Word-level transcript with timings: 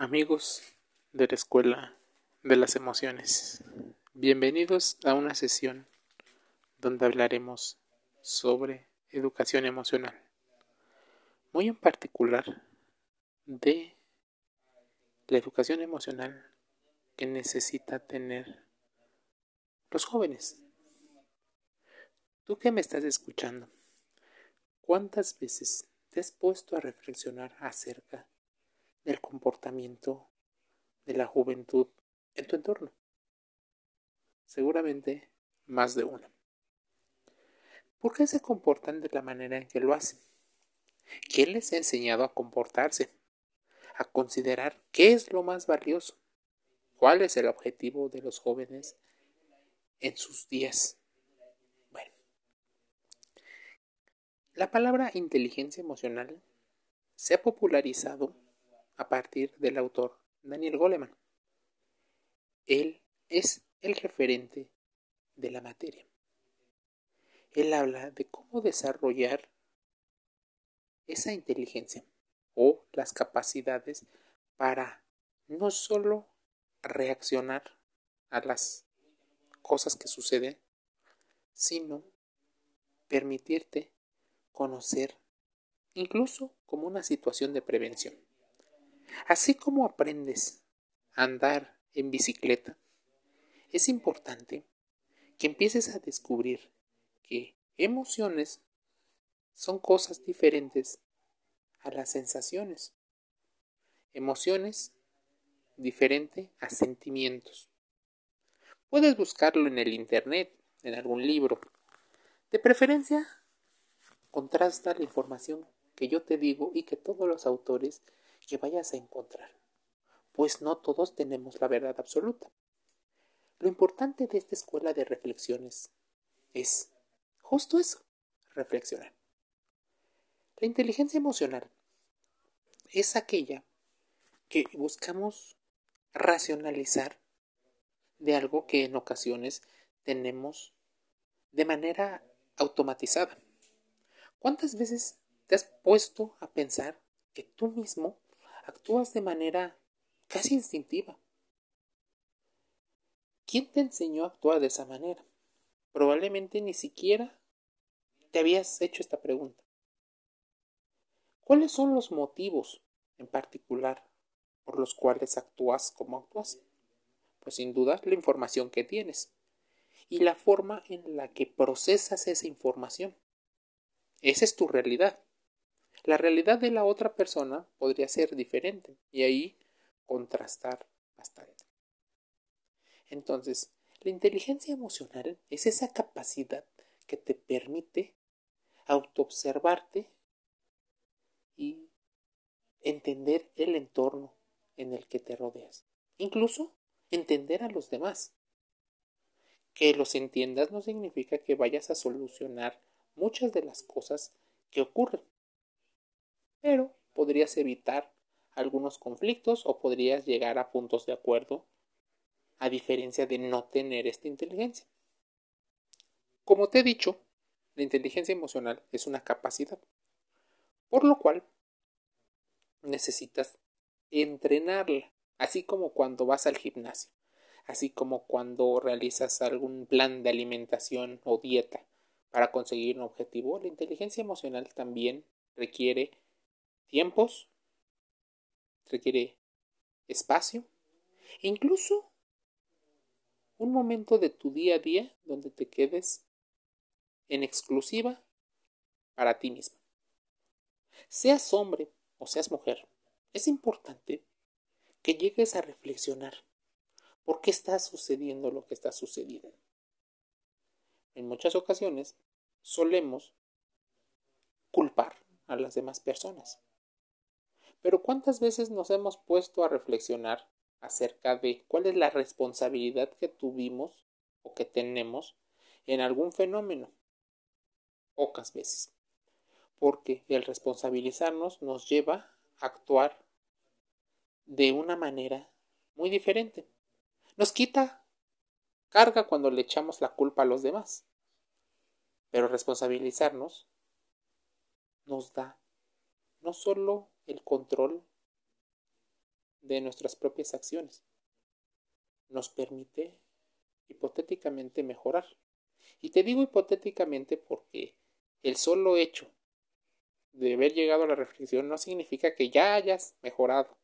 Amigos 0.00 0.62
de 1.12 1.26
la 1.26 1.34
Escuela 1.34 1.98
de 2.44 2.54
las 2.54 2.76
Emociones, 2.76 3.64
bienvenidos 4.14 4.96
a 5.04 5.12
una 5.14 5.34
sesión 5.34 5.88
donde 6.78 7.04
hablaremos 7.04 7.80
sobre 8.22 8.86
educación 9.10 9.66
emocional, 9.66 10.14
muy 11.52 11.66
en 11.66 11.74
particular 11.74 12.62
de 13.44 13.96
la 15.26 15.38
educación 15.38 15.82
emocional 15.82 16.46
que 17.16 17.26
necesita 17.26 17.98
tener 17.98 18.62
los 19.90 20.04
jóvenes. 20.04 20.62
Tú 22.44 22.56
que 22.56 22.70
me 22.70 22.82
estás 22.82 23.02
escuchando, 23.02 23.68
¿cuántas 24.80 25.36
veces 25.40 25.88
te 26.10 26.20
has 26.20 26.30
puesto 26.30 26.76
a 26.76 26.80
reflexionar 26.80 27.56
acerca 27.58 28.28
del 29.08 29.22
comportamiento 29.22 30.28
de 31.06 31.14
la 31.14 31.26
juventud 31.26 31.86
en 32.34 32.46
tu 32.46 32.56
entorno. 32.56 32.92
Seguramente 34.44 35.30
más 35.66 35.94
de 35.94 36.04
uno. 36.04 36.28
¿Por 38.00 38.14
qué 38.14 38.26
se 38.26 38.40
comportan 38.40 39.00
de 39.00 39.08
la 39.10 39.22
manera 39.22 39.56
en 39.56 39.66
que 39.66 39.80
lo 39.80 39.94
hacen? 39.94 40.18
¿Quién 41.26 41.54
les 41.54 41.72
ha 41.72 41.78
enseñado 41.78 42.22
a 42.22 42.34
comportarse? 42.34 43.08
A 43.94 44.04
considerar 44.04 44.78
qué 44.92 45.14
es 45.14 45.32
lo 45.32 45.42
más 45.42 45.66
valioso. 45.66 46.14
¿Cuál 46.98 47.22
es 47.22 47.34
el 47.38 47.46
objetivo 47.46 48.10
de 48.10 48.20
los 48.20 48.38
jóvenes 48.40 48.94
en 50.00 50.18
sus 50.18 50.50
días? 50.50 50.98
Bueno, 51.92 52.12
la 54.52 54.70
palabra 54.70 55.10
inteligencia 55.14 55.80
emocional 55.80 56.42
se 57.16 57.32
ha 57.32 57.42
popularizado 57.42 58.34
a 58.98 59.08
partir 59.08 59.56
del 59.56 59.78
autor 59.78 60.18
Daniel 60.42 60.76
Goleman. 60.76 61.16
Él 62.66 63.00
es 63.28 63.62
el 63.80 63.94
referente 63.96 64.68
de 65.36 65.50
la 65.50 65.62
materia. 65.62 66.04
Él 67.52 67.72
habla 67.72 68.10
de 68.10 68.26
cómo 68.26 68.60
desarrollar 68.60 69.48
esa 71.06 71.32
inteligencia 71.32 72.04
o 72.54 72.84
las 72.92 73.12
capacidades 73.12 74.04
para 74.56 75.02
no 75.46 75.70
solo 75.70 76.28
reaccionar 76.82 77.78
a 78.30 78.40
las 78.40 78.84
cosas 79.62 79.96
que 79.96 80.08
suceden, 80.08 80.58
sino 81.54 82.02
permitirte 83.06 83.90
conocer 84.52 85.16
incluso 85.94 86.52
como 86.66 86.86
una 86.86 87.02
situación 87.02 87.52
de 87.52 87.62
prevención. 87.62 88.27
Así 89.26 89.54
como 89.54 89.84
aprendes 89.84 90.62
a 91.14 91.24
andar 91.24 91.76
en 91.94 92.10
bicicleta, 92.10 92.76
es 93.72 93.88
importante 93.88 94.64
que 95.38 95.46
empieces 95.46 95.94
a 95.94 95.98
descubrir 95.98 96.70
que 97.22 97.54
emociones 97.76 98.60
son 99.54 99.78
cosas 99.78 100.24
diferentes 100.24 100.98
a 101.80 101.90
las 101.90 102.10
sensaciones. 102.10 102.92
Emociones 104.14 104.92
diferente 105.76 106.50
a 106.60 106.70
sentimientos. 106.70 107.68
Puedes 108.90 109.16
buscarlo 109.16 109.66
en 109.68 109.78
el 109.78 109.92
Internet, 109.92 110.52
en 110.82 110.94
algún 110.94 111.26
libro. 111.26 111.60
De 112.50 112.58
preferencia, 112.58 113.28
contrasta 114.30 114.94
la 114.94 115.02
información 115.02 115.66
que 115.94 116.08
yo 116.08 116.22
te 116.22 116.38
digo 116.38 116.70
y 116.74 116.84
que 116.84 116.96
todos 116.96 117.28
los 117.28 117.46
autores 117.46 118.02
que 118.48 118.56
vayas 118.56 118.94
a 118.94 118.96
encontrar, 118.96 119.50
pues 120.32 120.62
no 120.62 120.78
todos 120.78 121.14
tenemos 121.14 121.60
la 121.60 121.68
verdad 121.68 121.94
absoluta. 121.98 122.50
Lo 123.60 123.68
importante 123.68 124.26
de 124.26 124.38
esta 124.38 124.54
escuela 124.54 124.94
de 124.94 125.04
reflexiones 125.04 125.90
es 126.54 126.90
justo 127.42 127.78
eso, 127.78 128.00
reflexionar. 128.54 129.14
La 130.56 130.66
inteligencia 130.66 131.18
emocional 131.18 131.70
es 132.90 133.16
aquella 133.16 133.64
que 134.48 134.64
buscamos 134.72 135.56
racionalizar 136.14 137.20
de 138.18 138.34
algo 138.34 138.66
que 138.66 138.84
en 138.84 138.96
ocasiones 138.96 139.62
tenemos 140.04 140.72
de 141.52 141.66
manera 141.66 142.24
automatizada. 142.56 143.36
¿Cuántas 144.38 144.78
veces 144.78 145.18
te 145.46 145.54
has 145.54 145.64
puesto 145.82 146.36
a 146.40 146.50
pensar 146.50 146.98
que 147.34 147.42
tú 147.42 147.68
mismo 147.68 148.18
actúas 148.68 149.14
de 149.14 149.22
manera 149.22 149.78
casi 150.26 150.54
instintiva. 150.54 151.18
¿Quién 153.46 153.72
te 153.72 153.80
enseñó 153.80 154.24
a 154.24 154.28
actuar 154.28 154.60
de 154.60 154.66
esa 154.66 154.84
manera? 154.84 155.24
Probablemente 155.92 156.60
ni 156.60 156.74
siquiera 156.74 157.40
te 158.30 158.40
habías 158.40 158.80
hecho 158.82 159.02
esta 159.02 159.22
pregunta. 159.22 159.64
¿Cuáles 161.40 161.72
son 161.72 161.94
los 161.94 162.12
motivos 162.12 162.82
en 163.16 163.26
particular 163.26 164.06
por 164.64 164.78
los 164.78 164.94
cuales 164.94 165.38
actúas 165.38 165.90
como 165.90 166.18
actúas? 166.18 166.60
Pues 167.40 167.54
sin 167.54 167.72
duda 167.72 168.02
la 168.04 168.14
información 168.14 168.68
que 168.68 168.84
tienes 168.84 169.32
y 170.10 170.18
la 170.18 170.34
forma 170.34 170.82
en 170.90 171.16
la 171.16 171.32
que 171.32 171.46
procesas 171.46 172.28
esa 172.28 172.46
información. 172.46 173.16
Esa 174.20 174.44
es 174.44 174.56
tu 174.56 174.68
realidad. 174.68 175.18
La 176.08 176.16
realidad 176.16 176.58
de 176.58 176.70
la 176.70 176.86
otra 176.86 177.14
persona 177.14 177.66
podría 177.76 178.08
ser 178.08 178.34
diferente 178.34 178.96
y 179.12 179.24
ahí 179.24 179.58
contrastar 180.06 180.86
bastante. 181.18 181.64
Entonces, 183.10 183.74
la 184.00 184.10
inteligencia 184.12 184.72
emocional 184.72 185.36
es 185.50 185.66
esa 185.66 185.92
capacidad 185.92 186.64
que 187.06 187.18
te 187.18 187.34
permite 187.34 188.14
autoobservarte 188.86 190.08
y 191.58 191.90
entender 192.80 193.50
el 193.56 193.74
entorno 193.74 194.32
en 194.78 194.94
el 194.94 195.06
que 195.08 195.20
te 195.20 195.36
rodeas. 195.36 195.84
Incluso 196.16 196.72
entender 197.10 197.62
a 197.62 197.68
los 197.68 197.90
demás. 197.90 198.32
Que 199.74 199.92
los 199.92 200.14
entiendas 200.14 200.72
no 200.72 200.80
significa 200.80 201.36
que 201.36 201.54
vayas 201.54 201.90
a 201.90 201.94
solucionar 201.94 202.80
muchas 203.14 203.52
de 203.52 203.60
las 203.60 203.82
cosas 203.82 204.32
que 204.70 204.80
ocurren 204.80 205.20
pero 206.60 206.94
podrías 207.12 207.56
evitar 207.56 208.12
algunos 208.52 208.98
conflictos 208.98 209.64
o 209.66 209.78
podrías 209.78 210.24
llegar 210.24 210.58
a 210.58 210.70
puntos 210.70 211.06
de 211.06 211.12
acuerdo 211.12 211.66
a 212.58 212.68
diferencia 212.68 213.26
de 213.26 213.38
no 213.38 213.64
tener 213.64 214.06
esta 214.06 214.28
inteligencia. 214.28 214.86
Como 216.44 216.68
te 216.68 216.80
he 216.80 216.82
dicho, 216.82 217.20
la 217.74 217.84
inteligencia 217.84 218.32
emocional 218.32 218.82
es 218.90 219.06
una 219.06 219.22
capacidad, 219.22 219.78
por 220.88 221.04
lo 221.04 221.18
cual 221.18 221.44
necesitas 222.82 223.58
entrenarla, 224.10 225.12
así 225.38 225.62
como 225.62 225.92
cuando 225.92 226.26
vas 226.26 226.46
al 226.46 226.56
gimnasio, 226.56 227.12
así 227.66 227.90
como 227.90 228.26
cuando 228.26 228.80
realizas 228.80 229.42
algún 229.42 229.86
plan 229.86 230.22
de 230.22 230.30
alimentación 230.30 231.20
o 231.24 231.38
dieta 231.38 231.86
para 232.30 232.50
conseguir 232.50 232.96
un 232.96 233.04
objetivo, 233.04 233.58
la 233.58 233.68
inteligencia 233.68 234.22
emocional 234.22 234.68
también 234.74 235.24
requiere 235.54 236.10
tiempos, 236.88 237.48
requiere 238.86 239.38
espacio, 240.08 240.64
e 241.42 241.48
incluso 241.48 242.10
un 243.58 243.72
momento 243.72 244.18
de 244.18 244.30
tu 244.30 244.50
día 244.50 244.76
a 244.76 244.78
día 244.78 245.14
donde 245.24 245.50
te 245.50 245.68
quedes 245.68 246.24
en 247.28 247.42
exclusiva 247.42 248.24
para 249.14 249.38
ti 249.38 249.50
mismo. 249.50 249.78
Seas 251.08 251.52
hombre 251.52 251.92
o 252.18 252.26
seas 252.26 252.50
mujer, 252.50 252.88
es 253.32 253.46
importante 253.46 254.24
que 255.02 255.14
llegues 255.14 255.54
a 255.54 255.60
reflexionar 255.60 256.34
por 257.24 257.40
qué 257.40 257.50
está 257.50 257.78
sucediendo 257.78 258.50
lo 258.50 258.66
que 258.66 258.74
está 258.74 258.90
sucediendo. 258.92 259.52
En 261.14 261.28
muchas 261.28 261.54
ocasiones 261.54 262.16
solemos 262.62 263.34
culpar 264.70 265.16
a 265.46 265.56
las 265.56 265.74
demás 265.74 266.00
personas. 266.00 266.60
Pero 267.82 268.02
¿cuántas 268.02 268.40
veces 268.40 268.70
nos 268.70 268.90
hemos 268.90 269.16
puesto 269.16 269.64
a 269.64 269.68
reflexionar 269.68 270.48
acerca 270.80 271.36
de 271.36 271.64
cuál 271.68 271.86
es 271.86 271.94
la 271.94 272.10
responsabilidad 272.10 273.10
que 273.18 273.28
tuvimos 273.28 274.04
o 274.42 274.54
que 274.54 274.64
tenemos 274.64 275.36
en 275.86 276.00
algún 276.00 276.32
fenómeno? 276.32 276.88
Pocas 278.14 278.52
veces. 278.52 278.92
Porque 279.78 280.24
el 280.28 280.42
responsabilizarnos 280.42 281.62
nos 281.62 281.88
lleva 281.88 282.30
a 282.60 282.66
actuar 282.66 283.18
de 284.46 284.72
una 284.72 284.96
manera 284.96 285.48
muy 285.94 286.10
diferente. 286.10 286.68
Nos 287.36 287.52
quita 287.52 288.04
carga 288.88 289.26
cuando 289.26 289.50
le 289.50 289.60
echamos 289.60 290.00
la 290.00 290.14
culpa 290.14 290.42
a 290.42 290.46
los 290.46 290.62
demás. 290.62 291.04
Pero 292.30 292.48
responsabilizarnos 292.48 293.68
nos 295.06 295.32
da 295.32 295.58
no 296.40 296.52
solo 296.52 297.08
el 297.28 297.42
control 297.44 298.02
de 299.60 299.80
nuestras 299.80 300.16
propias 300.16 300.54
acciones. 300.54 301.04
Nos 302.28 302.48
permite 302.48 303.18
hipotéticamente 303.88 304.82
mejorar. 304.82 305.26
Y 306.00 306.10
te 306.10 306.22
digo 306.22 306.42
hipotéticamente 306.42 307.36
porque 307.36 307.94
el 308.42 308.56
solo 308.56 308.96
hecho 308.96 309.30
de 310.32 310.54
haber 310.54 310.72
llegado 310.74 311.04
a 311.04 311.06
la 311.06 311.14
reflexión 311.14 311.68
no 311.68 311.78
significa 311.78 312.34
que 312.34 312.50
ya 312.50 312.74
hayas 312.74 313.16
mejorado. 313.22 313.76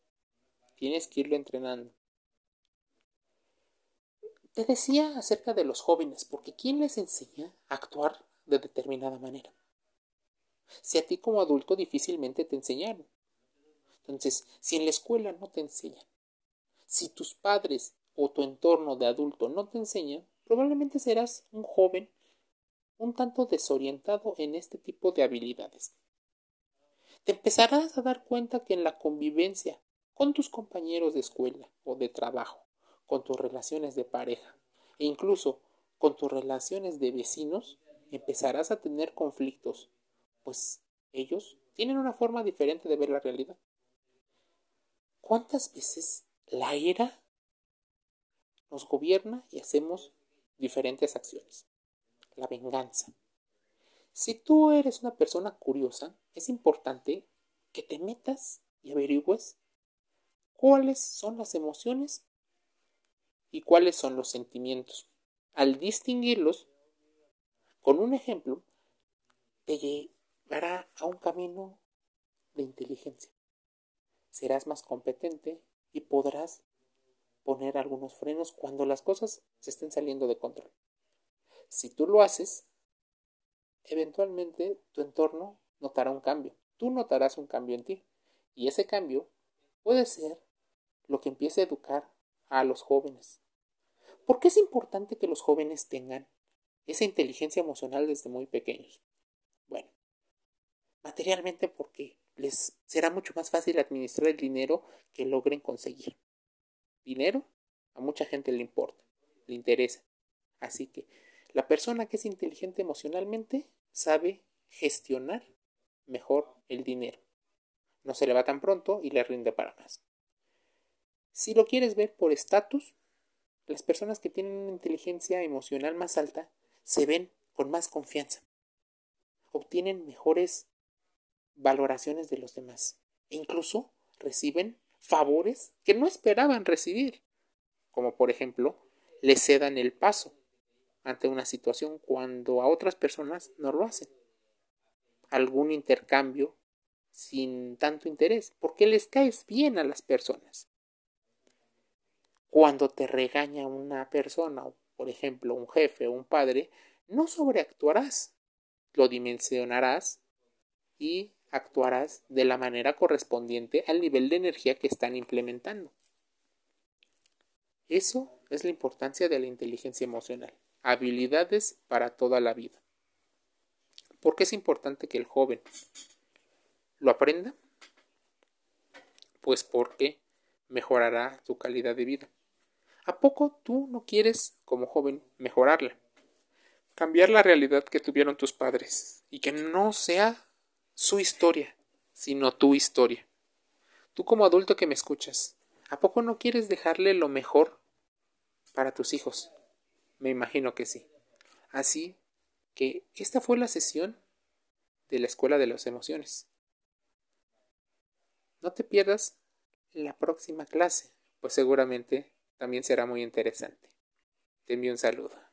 Tienes 0.74 1.08
que 1.08 1.20
irlo 1.20 1.36
entrenando. 1.36 1.92
Te 4.52 4.64
decía 4.64 5.18
acerca 5.18 5.52
de 5.52 5.64
los 5.64 5.80
jóvenes, 5.80 6.24
porque 6.24 6.54
¿quién 6.54 6.80
les 6.80 6.96
enseña 6.96 7.52
a 7.68 7.74
actuar 7.74 8.24
de 8.46 8.58
determinada 8.58 9.18
manera? 9.18 9.52
Si 10.80 10.98
a 10.98 11.06
ti 11.06 11.18
como 11.18 11.40
adulto 11.40 11.76
difícilmente 11.76 12.44
te 12.44 12.56
enseñaron. 12.56 13.06
Entonces, 14.06 14.46
si 14.60 14.76
en 14.76 14.84
la 14.84 14.90
escuela 14.90 15.32
no 15.32 15.48
te 15.48 15.60
enseñan, 15.60 16.04
si 16.86 17.08
tus 17.08 17.34
padres 17.34 17.94
o 18.16 18.30
tu 18.30 18.42
entorno 18.42 18.96
de 18.96 19.06
adulto 19.06 19.48
no 19.48 19.68
te 19.68 19.78
enseñan, 19.78 20.26
probablemente 20.44 20.98
serás 20.98 21.44
un 21.52 21.62
joven 21.62 22.08
un 22.98 23.14
tanto 23.14 23.46
desorientado 23.46 24.34
en 24.38 24.54
este 24.54 24.78
tipo 24.78 25.12
de 25.12 25.22
habilidades. 25.22 25.94
Te 27.24 27.32
empezarás 27.32 27.96
a 27.96 28.02
dar 28.02 28.24
cuenta 28.24 28.64
que 28.64 28.74
en 28.74 28.84
la 28.84 28.98
convivencia 28.98 29.80
con 30.14 30.32
tus 30.32 30.48
compañeros 30.48 31.14
de 31.14 31.20
escuela 31.20 31.70
o 31.84 31.96
de 31.96 32.08
trabajo, 32.08 32.60
con 33.06 33.24
tus 33.24 33.36
relaciones 33.36 33.94
de 33.94 34.04
pareja 34.04 34.56
e 34.98 35.06
incluso 35.06 35.60
con 35.98 36.16
tus 36.16 36.30
relaciones 36.30 37.00
de 37.00 37.10
vecinos, 37.10 37.78
empezarás 38.10 38.70
a 38.70 38.80
tener 38.80 39.14
conflictos, 39.14 39.90
pues 40.42 40.80
ellos 41.12 41.56
tienen 41.74 41.96
una 41.96 42.12
forma 42.12 42.44
diferente 42.44 42.88
de 42.88 42.96
ver 42.96 43.10
la 43.10 43.20
realidad. 43.20 43.56
¿Cuántas 45.26 45.72
veces 45.72 46.26
la 46.48 46.74
era 46.74 47.18
nos 48.70 48.86
gobierna 48.86 49.46
y 49.50 49.58
hacemos 49.58 50.12
diferentes 50.58 51.16
acciones? 51.16 51.66
La 52.36 52.46
venganza. 52.46 53.14
Si 54.12 54.34
tú 54.34 54.70
eres 54.70 55.00
una 55.00 55.16
persona 55.16 55.56
curiosa, 55.56 56.14
es 56.34 56.50
importante 56.50 57.26
que 57.72 57.82
te 57.82 57.98
metas 57.98 58.60
y 58.82 58.92
averigües 58.92 59.56
cuáles 60.52 61.00
son 61.00 61.38
las 61.38 61.54
emociones 61.54 62.26
y 63.50 63.62
cuáles 63.62 63.96
son 63.96 64.16
los 64.16 64.28
sentimientos. 64.28 65.08
Al 65.54 65.78
distinguirlos, 65.78 66.68
con 67.80 67.98
un 67.98 68.12
ejemplo, 68.12 68.62
te 69.64 69.78
llevará 69.78 70.86
a 70.96 71.06
un 71.06 71.16
camino 71.16 71.78
de 72.52 72.64
inteligencia. 72.64 73.33
Serás 74.34 74.66
más 74.66 74.82
competente 74.82 75.62
y 75.92 76.00
podrás 76.00 76.64
poner 77.44 77.78
algunos 77.78 78.14
frenos 78.14 78.50
cuando 78.50 78.84
las 78.84 79.00
cosas 79.00 79.44
se 79.60 79.70
estén 79.70 79.92
saliendo 79.92 80.26
de 80.26 80.36
control. 80.36 80.72
Si 81.68 81.88
tú 81.88 82.08
lo 82.08 82.20
haces, 82.20 82.66
eventualmente 83.84 84.80
tu 84.90 85.02
entorno 85.02 85.60
notará 85.78 86.10
un 86.10 86.18
cambio. 86.18 86.56
Tú 86.78 86.90
notarás 86.90 87.38
un 87.38 87.46
cambio 87.46 87.76
en 87.76 87.84
ti. 87.84 88.04
Y 88.56 88.66
ese 88.66 88.86
cambio 88.86 89.28
puede 89.84 90.04
ser 90.04 90.42
lo 91.06 91.20
que 91.20 91.28
empiece 91.28 91.60
a 91.60 91.64
educar 91.64 92.12
a 92.48 92.64
los 92.64 92.82
jóvenes. 92.82 93.40
¿Por 94.26 94.40
qué 94.40 94.48
es 94.48 94.56
importante 94.56 95.16
que 95.16 95.28
los 95.28 95.42
jóvenes 95.42 95.86
tengan 95.86 96.26
esa 96.86 97.04
inteligencia 97.04 97.62
emocional 97.62 98.08
desde 98.08 98.30
muy 98.30 98.48
pequeños? 98.48 99.00
Bueno, 99.68 99.92
materialmente 101.04 101.68
porque 101.68 102.18
les 102.36 102.76
será 102.86 103.10
mucho 103.10 103.32
más 103.36 103.50
fácil 103.50 103.78
administrar 103.78 104.28
el 104.28 104.36
dinero 104.36 104.84
que 105.12 105.24
logren 105.24 105.60
conseguir. 105.60 106.16
Dinero 107.04 107.44
a 107.94 108.00
mucha 108.00 108.24
gente 108.24 108.52
le 108.52 108.60
importa, 108.60 109.04
le 109.46 109.54
interesa. 109.54 110.02
Así 110.60 110.86
que 110.86 111.06
la 111.52 111.68
persona 111.68 112.06
que 112.06 112.16
es 112.16 112.24
inteligente 112.24 112.82
emocionalmente 112.82 113.68
sabe 113.92 114.42
gestionar 114.68 115.44
mejor 116.06 116.52
el 116.68 116.82
dinero. 116.82 117.20
No 118.02 118.14
se 118.14 118.26
le 118.26 118.32
va 118.32 118.44
tan 118.44 118.60
pronto 118.60 119.00
y 119.02 119.10
le 119.10 119.22
rinde 119.22 119.52
para 119.52 119.74
más. 119.78 120.02
Si 121.32 121.54
lo 121.54 121.64
quieres 121.64 121.94
ver 121.94 122.14
por 122.14 122.32
estatus, 122.32 122.94
las 123.66 123.82
personas 123.82 124.18
que 124.18 124.30
tienen 124.30 124.52
una 124.52 124.72
inteligencia 124.72 125.42
emocional 125.42 125.94
más 125.94 126.18
alta 126.18 126.50
se 126.82 127.06
ven 127.06 127.30
con 127.54 127.70
más 127.70 127.88
confianza, 127.88 128.42
obtienen 129.52 130.06
mejores 130.06 130.66
valoraciones 131.56 132.30
de 132.30 132.38
los 132.38 132.54
demás 132.54 132.98
e 133.30 133.36
incluso 133.36 133.90
reciben 134.18 134.78
favores 135.00 135.72
que 135.84 135.94
no 135.94 136.06
esperaban 136.06 136.64
recibir, 136.64 137.22
como 137.90 138.16
por 138.16 138.30
ejemplo 138.30 138.76
le 139.22 139.36
cedan 139.36 139.78
el 139.78 139.92
paso 139.92 140.32
ante 141.04 141.28
una 141.28 141.44
situación 141.44 141.98
cuando 141.98 142.62
a 142.62 142.68
otras 142.68 142.94
personas 142.94 143.52
no 143.58 143.72
lo 143.72 143.84
hacen. 143.84 144.08
Algún 145.30 145.70
intercambio 145.70 146.54
sin 147.14 147.76
tanto 147.76 148.08
interés, 148.08 148.52
porque 148.58 148.86
les 148.86 149.06
caes 149.06 149.46
bien 149.46 149.78
a 149.78 149.84
las 149.84 150.02
personas. 150.02 150.68
Cuando 152.50 152.88
te 152.88 153.06
regaña 153.06 153.66
una 153.66 154.10
persona, 154.10 154.64
por 154.96 155.08
ejemplo, 155.08 155.54
un 155.54 155.68
jefe 155.68 156.08
o 156.08 156.12
un 156.12 156.24
padre, 156.24 156.70
no 157.06 157.26
sobreactuarás, 157.26 158.32
lo 158.94 159.08
dimensionarás 159.08 160.20
y 160.98 161.30
actuarás 161.54 162.24
de 162.28 162.44
la 162.44 162.58
manera 162.58 162.96
correspondiente 162.96 163.84
al 163.86 164.00
nivel 164.00 164.28
de 164.28 164.36
energía 164.36 164.74
que 164.74 164.88
están 164.88 165.14
implementando. 165.14 165.92
Eso 167.88 168.40
es 168.50 168.64
la 168.64 168.70
importancia 168.70 169.28
de 169.28 169.38
la 169.38 169.46
inteligencia 169.46 170.04
emocional, 170.04 170.52
habilidades 170.82 171.78
para 171.86 172.10
toda 172.10 172.40
la 172.40 172.54
vida. 172.54 172.82
¿Por 174.18 174.34
qué 174.34 174.42
es 174.42 174.52
importante 174.52 175.06
que 175.06 175.16
el 175.16 175.26
joven 175.26 175.60
lo 176.98 177.12
aprenda? 177.12 177.54
Pues 179.40 179.62
porque 179.62 180.18
mejorará 180.68 181.40
su 181.46 181.56
calidad 181.56 181.94
de 181.94 182.04
vida. 182.04 182.28
¿A 183.06 183.20
poco 183.20 183.60
tú 183.62 183.86
no 183.92 184.04
quieres, 184.04 184.56
como 184.64 184.86
joven, 184.86 185.22
mejorarla? 185.38 185.96
Cambiar 186.96 187.28
la 187.28 187.44
realidad 187.44 187.84
que 187.84 188.00
tuvieron 188.00 188.36
tus 188.36 188.52
padres 188.52 189.24
y 189.30 189.38
que 189.38 189.52
no 189.52 189.92
sea 189.92 190.48
su 190.94 191.18
historia, 191.18 191.74
sino 192.12 192.52
tu 192.52 192.74
historia. 192.74 193.26
Tú 194.14 194.24
como 194.24 194.44
adulto 194.44 194.76
que 194.76 194.86
me 194.86 194.94
escuchas, 194.94 195.56
¿a 195.90 195.98
poco 195.98 196.22
no 196.22 196.38
quieres 196.38 196.68
dejarle 196.68 197.14
lo 197.14 197.28
mejor 197.28 197.80
para 198.72 198.94
tus 198.94 199.12
hijos? 199.12 199.50
Me 200.18 200.30
imagino 200.30 200.74
que 200.74 200.86
sí. 200.86 201.06
Así 201.70 202.16
que 202.74 203.04
esta 203.16 203.40
fue 203.40 203.58
la 203.58 203.68
sesión 203.68 204.20
de 205.08 205.18
la 205.18 205.26
Escuela 205.26 205.58
de 205.58 205.66
las 205.66 205.86
Emociones. 205.86 206.46
No 208.60 208.72
te 208.72 208.84
pierdas 208.84 209.36
la 209.92 210.16
próxima 210.16 210.64
clase, 210.64 211.10
pues 211.40 211.52
seguramente 211.52 212.32
también 212.56 212.84
será 212.84 213.04
muy 213.04 213.22
interesante. 213.22 213.90
Te 214.64 214.74
envío 214.74 214.92
un 214.92 214.98
saludo. 214.98 215.43